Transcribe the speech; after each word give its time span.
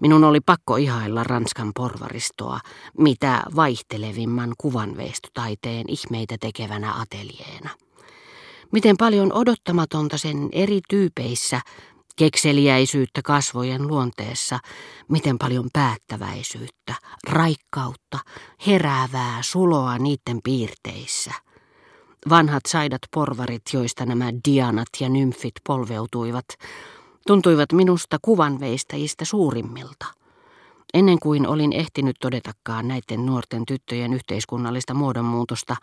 Minun 0.00 0.24
oli 0.24 0.40
pakko 0.40 0.76
ihailla 0.76 1.24
Ranskan 1.24 1.70
porvaristoa, 1.74 2.60
mitä 2.98 3.42
vaihtelevimman 3.56 4.54
kuvanveistotaiteen 4.58 5.84
ihmeitä 5.88 6.36
tekevänä 6.40 6.94
ateljeena. 7.00 7.70
Miten 8.72 8.96
paljon 8.96 9.32
odottamatonta 9.32 10.18
sen 10.18 10.48
eri 10.52 10.80
tyypeissä, 10.88 11.60
kekseliäisyyttä 12.16 13.20
kasvojen 13.24 13.88
luonteessa, 13.88 14.58
miten 15.08 15.38
paljon 15.38 15.68
päättäväisyyttä, 15.72 16.94
raikkautta, 17.26 18.18
heräävää 18.66 19.38
suloa 19.42 19.98
niiden 19.98 20.40
piirteissä. 20.44 21.32
Vanhat 22.30 22.62
saidat 22.68 23.00
porvarit, 23.14 23.62
joista 23.72 24.06
nämä 24.06 24.32
dianat 24.48 24.88
ja 25.00 25.08
nymfit 25.08 25.54
polveutuivat, 25.66 26.46
tuntuivat 27.28 27.72
minusta 27.72 28.16
kuvanveistäjistä 28.22 29.24
suurimmilta. 29.24 30.06
Ennen 30.94 31.18
kuin 31.18 31.46
olin 31.46 31.72
ehtinyt 31.72 32.16
todetakaan 32.20 32.88
näiden 32.88 33.26
nuorten 33.26 33.66
tyttöjen 33.66 34.14
yhteiskunnallista 34.14 34.94
muodonmuutosta, 34.94 35.76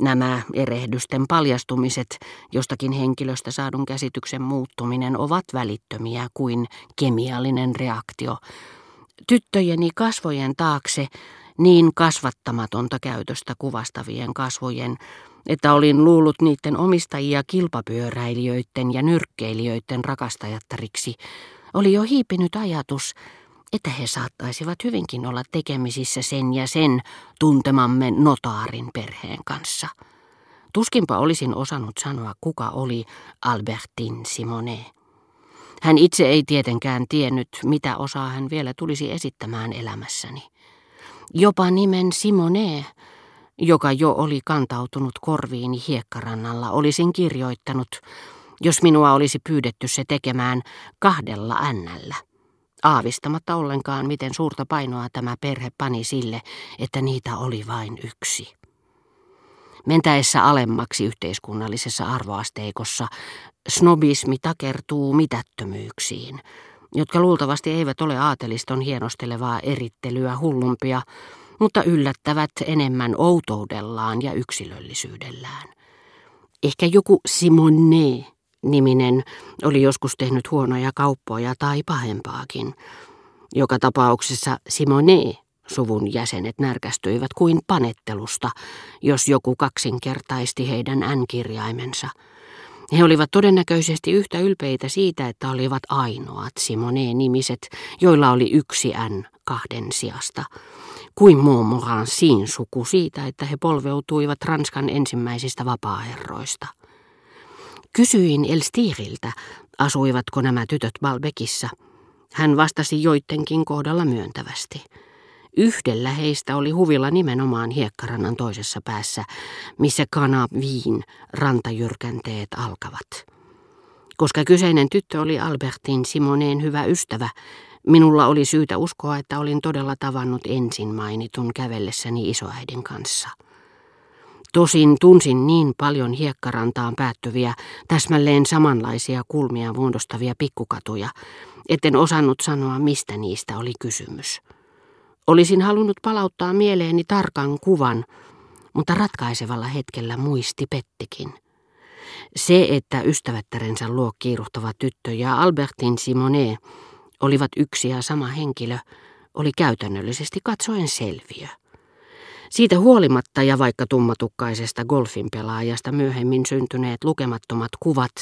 nämä 0.00 0.42
erehdysten 0.52 1.24
paljastumiset, 1.28 2.18
jostakin 2.52 2.92
henkilöstä 2.92 3.50
saadun 3.50 3.86
käsityksen 3.86 4.42
muuttuminen 4.42 5.18
ovat 5.18 5.44
välittömiä 5.54 6.26
kuin 6.34 6.66
kemiallinen 6.96 7.76
reaktio. 7.76 8.36
Tyttöjeni 9.28 9.88
kasvojen 9.94 10.52
taakse 10.56 11.06
niin 11.58 11.90
kasvattamatonta 11.94 12.98
käytöstä 13.02 13.54
kuvastavien 13.58 14.34
kasvojen, 14.34 14.96
että 15.46 15.74
olin 15.74 16.04
luullut 16.04 16.36
niiden 16.42 16.76
omistajia 16.76 17.42
kilpapyöräilijöiden 17.46 18.92
ja 18.92 19.02
nyrkkeilijöiden 19.02 20.04
rakastajattariksi, 20.04 21.14
oli 21.74 21.92
jo 21.92 22.02
hiipinyt 22.02 22.56
ajatus, 22.56 23.14
että 23.72 23.90
he 23.90 24.06
saattaisivat 24.06 24.84
hyvinkin 24.84 25.26
olla 25.26 25.42
tekemisissä 25.52 26.22
sen 26.22 26.54
ja 26.54 26.66
sen 26.66 27.00
tuntemamme 27.40 28.10
notaarin 28.10 28.90
perheen 28.94 29.38
kanssa. 29.44 29.88
Tuskinpa 30.72 31.18
olisin 31.18 31.54
osannut 31.54 31.98
sanoa, 32.00 32.32
kuka 32.40 32.68
oli 32.68 33.04
Albertin 33.44 34.26
Simone. 34.26 34.86
Hän 35.82 35.98
itse 35.98 36.28
ei 36.28 36.42
tietenkään 36.46 37.04
tiennyt, 37.08 37.48
mitä 37.64 37.96
osaa 37.96 38.28
hän 38.28 38.50
vielä 38.50 38.72
tulisi 38.78 39.12
esittämään 39.12 39.72
elämässäni. 39.72 40.42
Jopa 41.34 41.70
nimen 41.70 42.12
Simone, 42.12 42.86
joka 43.58 43.92
jo 43.92 44.12
oli 44.12 44.40
kantautunut 44.44 45.12
korviini 45.20 45.82
hiekkarannalla, 45.88 46.70
olisin 46.70 47.12
kirjoittanut, 47.12 47.88
jos 48.60 48.82
minua 48.82 49.12
olisi 49.12 49.38
pyydetty 49.48 49.88
se 49.88 50.02
tekemään 50.08 50.62
kahdella 50.98 51.56
ännällä 51.56 52.14
aavistamatta 52.84 53.56
ollenkaan, 53.56 54.06
miten 54.06 54.34
suurta 54.34 54.66
painoa 54.68 55.06
tämä 55.12 55.34
perhe 55.40 55.68
pani 55.78 56.04
sille, 56.04 56.42
että 56.78 57.02
niitä 57.02 57.36
oli 57.36 57.64
vain 57.66 57.98
yksi. 58.04 58.54
Mentäessä 59.86 60.44
alemmaksi 60.44 61.04
yhteiskunnallisessa 61.04 62.04
arvoasteikossa 62.04 63.06
snobismi 63.68 64.36
takertuu 64.42 65.12
mitättömyyksiin, 65.12 66.40
jotka 66.94 67.20
luultavasti 67.20 67.70
eivät 67.70 68.00
ole 68.00 68.18
aateliston 68.18 68.80
hienostelevaa 68.80 69.60
erittelyä 69.60 70.38
hullumpia, 70.38 71.02
mutta 71.60 71.82
yllättävät 71.82 72.50
enemmän 72.66 73.14
outoudellaan 73.18 74.22
ja 74.22 74.32
yksilöllisyydellään. 74.32 75.68
Ehkä 76.62 76.86
joku 76.86 77.20
Simone 77.28 78.24
niminen 78.62 79.22
oli 79.64 79.82
joskus 79.82 80.12
tehnyt 80.18 80.50
huonoja 80.50 80.90
kauppoja 80.94 81.54
tai 81.58 81.82
pahempaakin. 81.86 82.74
Joka 83.54 83.78
tapauksessa 83.78 84.58
Simone 84.68 85.34
suvun 85.66 86.12
jäsenet 86.12 86.58
närkästyivät 86.58 87.32
kuin 87.34 87.58
panettelusta, 87.66 88.50
jos 89.02 89.28
joku 89.28 89.56
kaksinkertaisti 89.56 90.70
heidän 90.70 90.98
n-kirjaimensa. 90.98 92.08
He 92.92 93.04
olivat 93.04 93.30
todennäköisesti 93.30 94.12
yhtä 94.12 94.38
ylpeitä 94.40 94.88
siitä, 94.88 95.28
että 95.28 95.50
olivat 95.50 95.82
ainoat 95.88 96.52
Simone-nimiset, 96.58 97.68
joilla 98.00 98.30
oli 98.30 98.50
yksi 98.52 98.92
n 99.08 99.26
kahden 99.44 99.92
sijasta, 99.92 100.44
kuin 101.14 101.38
Montmorencin 101.38 102.48
suku 102.48 102.84
siitä, 102.84 103.26
että 103.26 103.44
he 103.44 103.56
polveutuivat 103.56 104.38
Ranskan 104.44 104.88
ensimmäisistä 104.88 105.64
vapaaherroista. 105.64 106.66
Kysyin 107.92 108.44
Elstiriltä, 108.44 109.32
asuivatko 109.78 110.40
nämä 110.40 110.64
tytöt 110.68 110.92
Balbekissa. 111.00 111.68
Hän 112.32 112.56
vastasi 112.56 113.02
joidenkin 113.02 113.64
kohdalla 113.64 114.04
myöntävästi. 114.04 114.84
Yhdellä 115.56 116.10
heistä 116.10 116.56
oli 116.56 116.70
huvilla 116.70 117.10
nimenomaan 117.10 117.70
hiekkarannan 117.70 118.36
toisessa 118.36 118.80
päässä, 118.84 119.24
missä 119.78 120.04
kana 120.10 120.46
viin 120.60 121.02
rantajyrkänteet 121.32 122.48
alkavat. 122.56 123.34
Koska 124.16 124.44
kyseinen 124.44 124.88
tyttö 124.90 125.20
oli 125.20 125.40
Albertin 125.40 126.04
Simoneen 126.04 126.62
hyvä 126.62 126.84
ystävä, 126.84 127.28
minulla 127.86 128.26
oli 128.26 128.44
syytä 128.44 128.78
uskoa, 128.78 129.18
että 129.18 129.38
olin 129.38 129.60
todella 129.60 129.94
tavannut 129.98 130.42
ensin 130.48 130.94
mainitun 130.94 131.50
kävellessäni 131.54 132.30
isoäidin 132.30 132.82
kanssa. 132.82 133.28
Tosin 134.52 134.96
tunsin 135.00 135.46
niin 135.46 135.72
paljon 135.78 136.12
hiekkarantaan 136.12 136.94
päättyviä, 136.96 137.54
täsmälleen 137.88 138.46
samanlaisia 138.46 139.22
kulmia 139.28 139.72
muodostavia 139.72 140.34
pikkukatuja, 140.38 141.08
etten 141.68 141.96
osannut 141.96 142.40
sanoa, 142.42 142.78
mistä 142.78 143.16
niistä 143.16 143.58
oli 143.58 143.72
kysymys. 143.80 144.40
Olisin 145.26 145.62
halunnut 145.62 145.96
palauttaa 146.02 146.52
mieleeni 146.52 147.04
tarkan 147.08 147.58
kuvan, 147.60 148.04
mutta 148.72 148.94
ratkaisevalla 148.94 149.66
hetkellä 149.66 150.16
muisti 150.16 150.66
pettikin. 150.70 151.34
Se, 152.36 152.66
että 152.70 153.02
ystävättärensä 153.02 153.88
luo 153.88 154.12
kiiruhtava 154.18 154.72
tyttö 154.78 155.12
ja 155.12 155.42
Albertin 155.42 155.98
Simone 155.98 156.56
olivat 157.20 157.50
yksi 157.56 157.88
ja 157.88 158.02
sama 158.02 158.26
henkilö, 158.26 158.78
oli 159.34 159.50
käytännöllisesti 159.56 160.40
katsoen 160.44 160.88
selviö. 160.88 161.46
Siitä 162.50 162.78
huolimatta 162.78 163.42
ja 163.42 163.58
vaikka 163.58 163.86
tummatukkaisesta 163.88 164.84
golfin 164.84 165.26
pelaajasta 165.32 165.92
myöhemmin 165.92 166.46
syntyneet 166.46 167.04
lukemattomat 167.04 167.70
kuvat, 167.80 168.12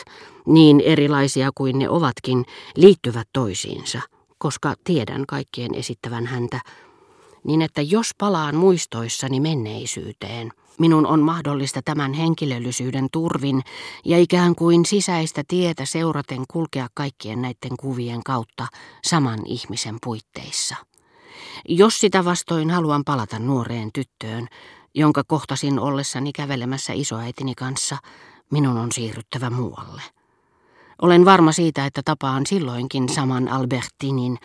niin 0.47 0.81
erilaisia 0.81 1.51
kuin 1.55 1.79
ne 1.79 1.89
ovatkin, 1.89 2.45
liittyvät 2.77 3.29
toisiinsa, 3.33 4.01
koska 4.39 4.75
tiedän 4.85 5.27
kaikkien 5.27 5.75
esittävän 5.75 6.27
häntä, 6.27 6.61
niin 7.45 7.63
että 7.63 7.83
jos 7.83 8.11
palaan 8.19 8.57
muistoissani 8.57 9.41
menneisyyteen, 9.41 10.53
minun 10.79 11.07
on 11.07 11.21
mahdollista 11.21 11.81
tämän 11.85 12.13
henkilöllisyyden 12.13 13.07
turvin 13.13 13.63
ja 14.05 14.19
ikään 14.19 14.55
kuin 14.55 14.87
sisäistä 14.87 15.43
tietä 15.49 15.85
seuraten 15.85 16.45
kulkea 16.53 16.89
kaikkien 16.95 17.43
näiden 17.43 17.77
kuvien 17.81 18.23
kautta 18.23 18.67
saman 19.05 19.47
ihmisen 19.47 19.97
puitteissa. 20.05 20.77
Jos 21.69 22.01
sitä 22.01 22.25
vastoin 22.25 22.71
haluan 22.71 23.05
palata 23.05 23.39
nuoreen 23.39 23.91
tyttöön, 23.95 24.49
jonka 24.95 25.23
kohtasin 25.27 25.79
ollessani 25.79 26.33
kävelemässä 26.33 26.93
isoäitini 26.93 27.55
kanssa, 27.55 27.97
minun 28.51 28.77
on 28.77 28.93
siirryttävä 28.93 29.51
muualle. 29.51 30.03
Olen 31.03 31.25
varma 31.25 31.53
siitä, 31.53 31.87
että 31.87 32.03
tapaan 32.05 32.47
silloinkin 32.47 33.09
saman 33.09 33.49
Albertinin, 33.49 34.39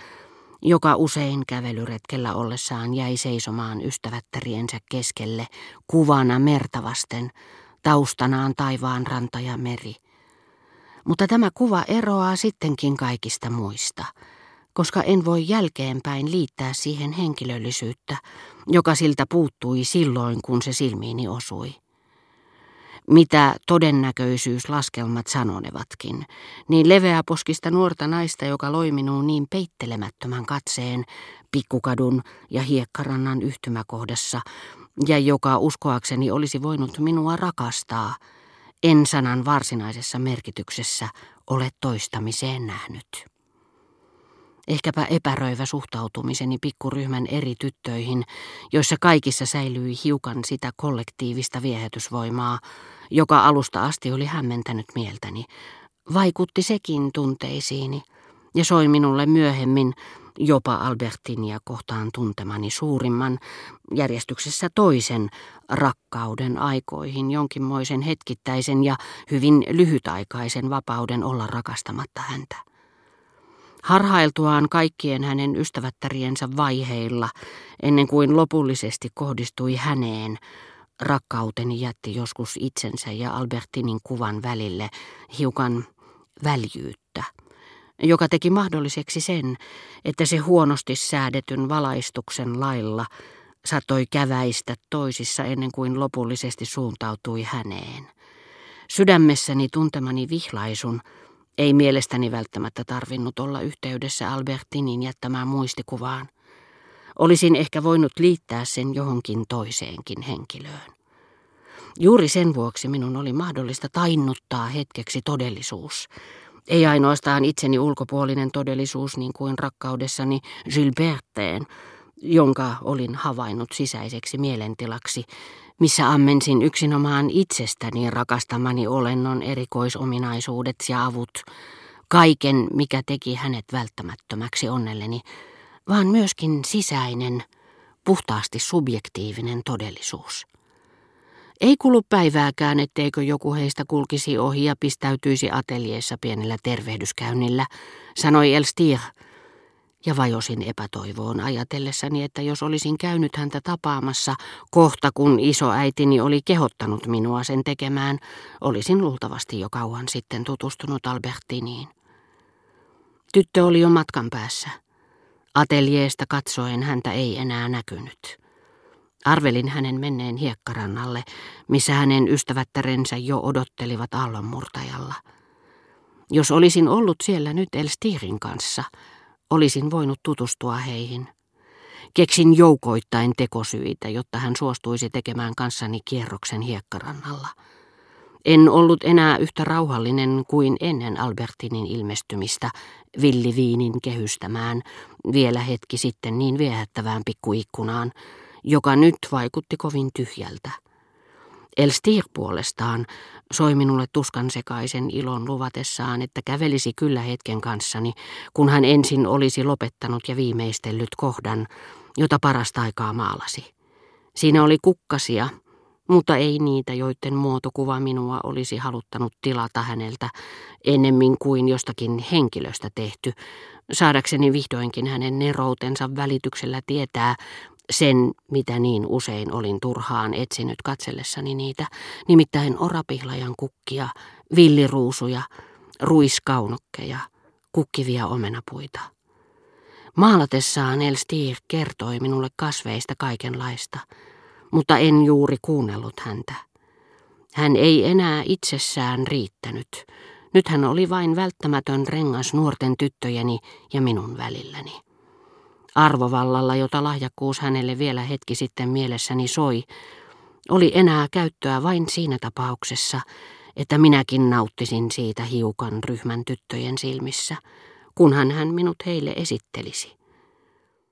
joka 0.61 0.95
usein 0.95 1.43
kävelyretkellä 1.47 2.35
ollessaan 2.35 2.93
jäi 2.93 3.17
seisomaan 3.17 3.81
ystävättäriensä 3.81 4.77
keskelle 4.91 5.47
kuvana 5.87 6.39
mertavasten, 6.39 7.29
taustanaan 7.83 8.53
taivaan 8.57 9.07
ranta 9.07 9.39
ja 9.39 9.57
meri. 9.57 9.95
Mutta 11.05 11.27
tämä 11.27 11.49
kuva 11.53 11.83
eroaa 11.87 12.35
sittenkin 12.35 12.97
kaikista 12.97 13.49
muista– 13.49 14.05
koska 14.77 15.01
en 15.01 15.25
voi 15.25 15.47
jälkeenpäin 15.47 16.31
liittää 16.31 16.73
siihen 16.73 17.11
henkilöllisyyttä, 17.11 18.17
joka 18.67 18.95
siltä 18.95 19.25
puuttui 19.29 19.83
silloin, 19.83 20.39
kun 20.45 20.61
se 20.61 20.73
silmiini 20.73 21.27
osui. 21.27 21.75
Mitä 23.11 23.55
todennäköisyyslaskelmat 23.67 25.27
sanonevatkin, 25.27 26.25
niin 26.69 26.89
leveäposkista 26.89 27.71
nuorta 27.71 28.07
naista, 28.07 28.45
joka 28.45 28.71
loi 28.71 28.91
minuun 28.91 29.27
niin 29.27 29.47
peittelemättömän 29.49 30.45
katseen 30.45 31.03
pikkukadun 31.51 32.21
ja 32.49 32.61
hiekkarannan 32.61 33.41
yhtymäkohdassa, 33.41 34.41
ja 35.07 35.17
joka 35.17 35.57
uskoakseni 35.57 36.31
olisi 36.31 36.61
voinut 36.61 36.99
minua 36.99 37.35
rakastaa, 37.35 38.15
en 38.83 39.05
sanan 39.05 39.45
varsinaisessa 39.45 40.19
merkityksessä 40.19 41.09
ole 41.49 41.69
toistamiseen 41.81 42.67
nähnyt. 42.67 43.36
Ehkäpä 44.67 45.05
epäröivä 45.05 45.65
suhtautumiseni 45.65 46.57
pikkuryhmän 46.61 47.27
eri 47.27 47.55
tyttöihin, 47.59 48.23
joissa 48.73 48.95
kaikissa 49.01 49.45
säilyi 49.45 49.93
hiukan 50.03 50.37
sitä 50.45 50.71
kollektiivista 50.75 51.61
viehätysvoimaa, 51.61 52.59
joka 53.11 53.39
alusta 53.39 53.85
asti 53.85 54.11
oli 54.11 54.25
hämmentänyt 54.25 54.85
mieltäni, 54.95 55.45
vaikutti 56.13 56.61
sekin 56.61 57.09
tunteisiini 57.13 58.01
ja 58.55 58.65
soi 58.65 58.87
minulle 58.87 59.25
myöhemmin, 59.25 59.93
jopa 60.39 60.75
Albertinia 60.75 61.57
kohtaan 61.63 62.09
tuntemani 62.13 62.69
suurimman, 62.69 63.39
järjestyksessä 63.95 64.69
toisen, 64.75 65.29
rakkauden 65.69 66.57
aikoihin 66.57 67.31
jonkinmoisen 67.31 68.01
hetkittäisen 68.01 68.83
ja 68.83 68.95
hyvin 69.31 69.63
lyhytaikaisen 69.69 70.69
vapauden 70.69 71.23
olla 71.23 71.47
rakastamatta 71.47 72.21
häntä. 72.21 72.76
Harhailtuaan 73.87 74.69
kaikkien 74.69 75.23
hänen 75.23 75.55
ystävättäriensä 75.55 76.49
vaiheilla, 76.57 77.29
ennen 77.83 78.07
kuin 78.07 78.37
lopullisesti 78.37 79.09
kohdistui 79.13 79.75
häneen, 79.75 80.37
rakkauteni 81.01 81.81
jätti 81.81 82.15
joskus 82.15 82.57
itsensä 82.59 83.11
ja 83.11 83.37
Albertinin 83.37 83.99
kuvan 84.03 84.41
välille 84.41 84.89
hiukan 85.39 85.85
väljyyttä 86.43 87.23
joka 88.03 88.27
teki 88.29 88.49
mahdolliseksi 88.49 89.21
sen, 89.21 89.57
että 90.05 90.25
se 90.25 90.37
huonosti 90.37 90.95
säädetyn 90.95 91.69
valaistuksen 91.69 92.59
lailla 92.59 93.05
saattoi 93.65 94.05
käväistä 94.11 94.75
toisissa 94.89 95.43
ennen 95.43 95.71
kuin 95.71 95.99
lopullisesti 95.99 96.65
suuntautui 96.65 97.43
häneen. 97.43 98.07
Sydämessäni 98.89 99.67
tuntemani 99.73 100.27
vihlaisun 100.29 101.01
ei 101.57 101.73
mielestäni 101.73 102.31
välttämättä 102.31 102.83
tarvinnut 102.83 103.39
olla 103.39 103.61
yhteydessä 103.61 104.33
Albertinin 104.33 105.03
jättämään 105.03 105.47
muistikuvaan. 105.47 106.29
Olisin 107.19 107.55
ehkä 107.55 107.83
voinut 107.83 108.11
liittää 108.19 108.65
sen 108.65 108.95
johonkin 108.95 109.43
toiseenkin 109.49 110.21
henkilöön. 110.21 110.91
Juuri 111.99 112.27
sen 112.27 112.53
vuoksi 112.53 112.87
minun 112.87 113.17
oli 113.17 113.33
mahdollista 113.33 113.87
tainnuttaa 113.91 114.67
hetkeksi 114.67 115.21
todellisuus, 115.25 116.07
ei 116.67 116.85
ainoastaan 116.85 117.45
itseni 117.45 117.79
ulkopuolinen 117.79 118.51
todellisuus 118.51 119.17
niin 119.17 119.33
kuin 119.33 119.59
rakkaudessani 119.59 120.39
Gilberteen, 120.73 121.61
jonka 122.21 122.75
olin 122.81 123.15
havainnut 123.15 123.69
sisäiseksi 123.73 124.37
mielentilaksi, 124.37 125.23
missä 125.79 126.09
ammensin 126.09 126.61
yksinomaan 126.61 127.29
itsestäni 127.29 128.09
rakastamani 128.09 128.87
olennon 128.87 129.43
erikoisominaisuudet 129.43 130.75
ja 130.89 131.05
avut, 131.05 131.29
kaiken 132.07 132.67
mikä 132.73 133.01
teki 133.05 133.35
hänet 133.35 133.65
välttämättömäksi 133.71 134.69
onnelleni, 134.69 135.21
vaan 135.89 136.07
myöskin 136.07 136.65
sisäinen, 136.65 137.43
puhtaasti 138.03 138.59
subjektiivinen 138.59 139.61
todellisuus. 139.65 140.47
Ei 141.61 141.75
kulu 141.77 142.01
päivääkään, 142.09 142.79
etteikö 142.79 143.23
joku 143.23 143.53
heistä 143.53 143.83
kulkisi 143.87 144.37
ohi 144.37 144.63
ja 144.63 144.75
pistäytyisi 144.79 145.49
ateljeessa 145.51 146.17
pienellä 146.21 146.57
tervehdyskäynnillä, 146.63 147.65
sanoi 148.15 148.53
Elstir. 148.53 148.99
Ja 150.07 150.17
vajosin 150.17 150.61
epätoivoon 150.61 151.39
ajatellessani, 151.39 152.23
että 152.23 152.41
jos 152.41 152.63
olisin 152.63 152.97
käynyt 152.97 153.35
häntä 153.35 153.59
tapaamassa 153.63 154.35
kohta 154.71 155.09
kun 155.13 155.39
isoäitini 155.39 156.21
oli 156.21 156.39
kehottanut 156.45 157.07
minua 157.07 157.43
sen 157.43 157.63
tekemään, 157.63 158.19
olisin 158.61 159.01
luultavasti 159.01 159.59
jo 159.59 159.67
kauan 159.71 160.07
sitten 160.09 160.43
tutustunut 160.43 161.07
Albertiniin. 161.07 161.87
Tyttö 163.33 163.65
oli 163.65 163.79
jo 163.79 163.89
matkan 163.89 164.27
päässä. 164.29 164.69
Ateljeesta 165.55 166.25
katsoen 166.29 166.83
häntä 166.83 167.11
ei 167.11 167.37
enää 167.37 167.69
näkynyt. 167.69 168.37
Arvelin 169.25 169.67
hänen 169.67 169.99
menneen 169.99 170.37
hiekkarannalle, 170.37 171.23
missä 171.67 171.93
hänen 171.93 172.27
ystävättärensä 172.27 173.17
jo 173.17 173.39
odottelivat 173.43 174.13
aallonmurtajalla. 174.13 175.15
Jos 176.31 176.51
olisin 176.51 176.87
ollut 176.87 177.17
siellä 177.23 177.53
nyt 177.53 177.69
Elstirin 177.75 178.39
kanssa, 178.39 178.83
olisin 179.49 179.91
voinut 179.91 180.19
tutustua 180.23 180.75
heihin. 180.75 181.27
Keksin 182.13 182.57
joukoittain 182.57 183.31
tekosyitä, 183.37 184.09
jotta 184.09 184.37
hän 184.37 184.55
suostuisi 184.55 185.09
tekemään 185.09 185.53
kanssani 185.57 185.99
kierroksen 186.05 186.61
hiekkarannalla. 186.61 187.47
En 188.45 188.69
ollut 188.69 189.03
enää 189.03 189.37
yhtä 189.37 189.63
rauhallinen 189.63 190.43
kuin 190.47 190.77
ennen 190.79 191.19
Albertinin 191.19 191.87
ilmestymistä 191.87 192.69
villiviinin 193.21 193.93
kehystämään, 194.03 194.81
vielä 195.31 195.59
hetki 195.59 195.97
sitten 195.97 196.39
niin 196.39 196.57
viehättävään 196.57 197.21
pikkuikkunaan, 197.25 198.11
joka 198.63 198.95
nyt 198.95 199.15
vaikutti 199.31 199.77
kovin 199.77 200.09
tyhjältä. 200.15 200.86
Elstir 201.77 202.23
puolestaan 202.33 203.05
soi 203.53 203.75
minulle 203.75 204.05
tuskan 204.13 204.51
sekaisen 204.51 205.09
ilon 205.09 205.47
luvatessaan, 205.47 206.21
että 206.21 206.41
kävelisi 206.45 206.91
kyllä 206.95 207.21
hetken 207.21 207.61
kanssani, 207.61 208.13
kun 208.53 208.69
hän 208.69 208.85
ensin 208.85 209.27
olisi 209.27 209.63
lopettanut 209.63 210.23
ja 210.27 210.35
viimeistellyt 210.35 211.15
kohdan, 211.17 211.67
jota 212.17 212.37
parasta 212.41 212.81
aikaa 212.81 213.13
maalasi. 213.13 213.73
Siinä 214.35 214.63
oli 214.63 214.77
kukkasia, 214.81 215.49
mutta 216.09 216.35
ei 216.35 216.59
niitä, 216.59 216.93
joiden 216.93 217.35
muotokuva 217.35 217.99
minua 217.99 218.39
olisi 218.43 218.77
haluttanut 218.77 219.33
tilata 219.41 219.81
häneltä 219.81 220.29
ennemmin 220.85 221.35
kuin 221.39 221.67
jostakin 221.67 222.17
henkilöstä 222.31 222.89
tehty, 222.95 223.31
saadakseni 223.91 224.53
vihdoinkin 224.53 225.07
hänen 225.07 225.39
neroutensa 225.39 226.09
välityksellä 226.15 226.81
tietää, 226.87 227.35
sen, 227.89 228.31
mitä 228.51 228.79
niin 228.79 229.05
usein 229.05 229.53
olin 229.53 229.79
turhaan 229.81 230.33
etsinyt 230.33 230.81
katsellessani 230.83 231.55
niitä, 231.55 231.87
nimittäin 232.27 232.79
orapihlajan 232.79 233.53
kukkia, 233.57 234.09
villiruusuja, 234.55 235.41
ruiskaunokkeja, 236.01 237.19
kukkivia 237.71 238.27
omenapuita. 238.27 238.99
Maalatessaan 240.15 241.01
Elstir 241.01 241.55
kertoi 241.67 242.19
minulle 242.19 242.47
kasveista 242.55 243.13
kaikenlaista, 243.17 243.99
mutta 244.71 244.97
en 244.97 245.25
juuri 245.25 245.57
kuunnellut 245.61 246.19
häntä. 246.19 246.53
Hän 247.53 247.75
ei 247.75 248.05
enää 248.05 248.43
itsessään 248.45 249.27
riittänyt. 249.27 250.05
Nyt 250.53 250.67
hän 250.67 250.85
oli 250.85 251.09
vain 251.09 251.35
välttämätön 251.35 252.07
rengas 252.07 252.53
nuorten 252.53 252.97
tyttöjeni 252.97 253.59
ja 253.93 254.01
minun 254.01 254.37
välilläni. 254.37 255.06
Arvovallalla, 255.95 256.75
jota 256.75 257.03
lahjakkuus 257.03 257.59
hänelle 257.59 257.97
vielä 257.97 258.21
hetki 258.21 258.55
sitten 258.55 258.89
mielessäni 258.89 259.47
soi, 259.47 259.83
oli 260.69 260.91
enää 260.95 261.27
käyttöä 261.31 261.83
vain 261.83 262.09
siinä 262.09 262.37
tapauksessa, 262.41 263.21
että 263.75 263.97
minäkin 263.97 264.49
nauttisin 264.49 265.11
siitä 265.11 265.43
hiukan 265.43 266.03
ryhmän 266.03 266.45
tyttöjen 266.45 266.97
silmissä, 266.97 267.55
kunhan 268.15 268.51
hän 268.51 268.67
minut 268.67 268.97
heille 269.05 269.33
esittelisi. 269.35 270.16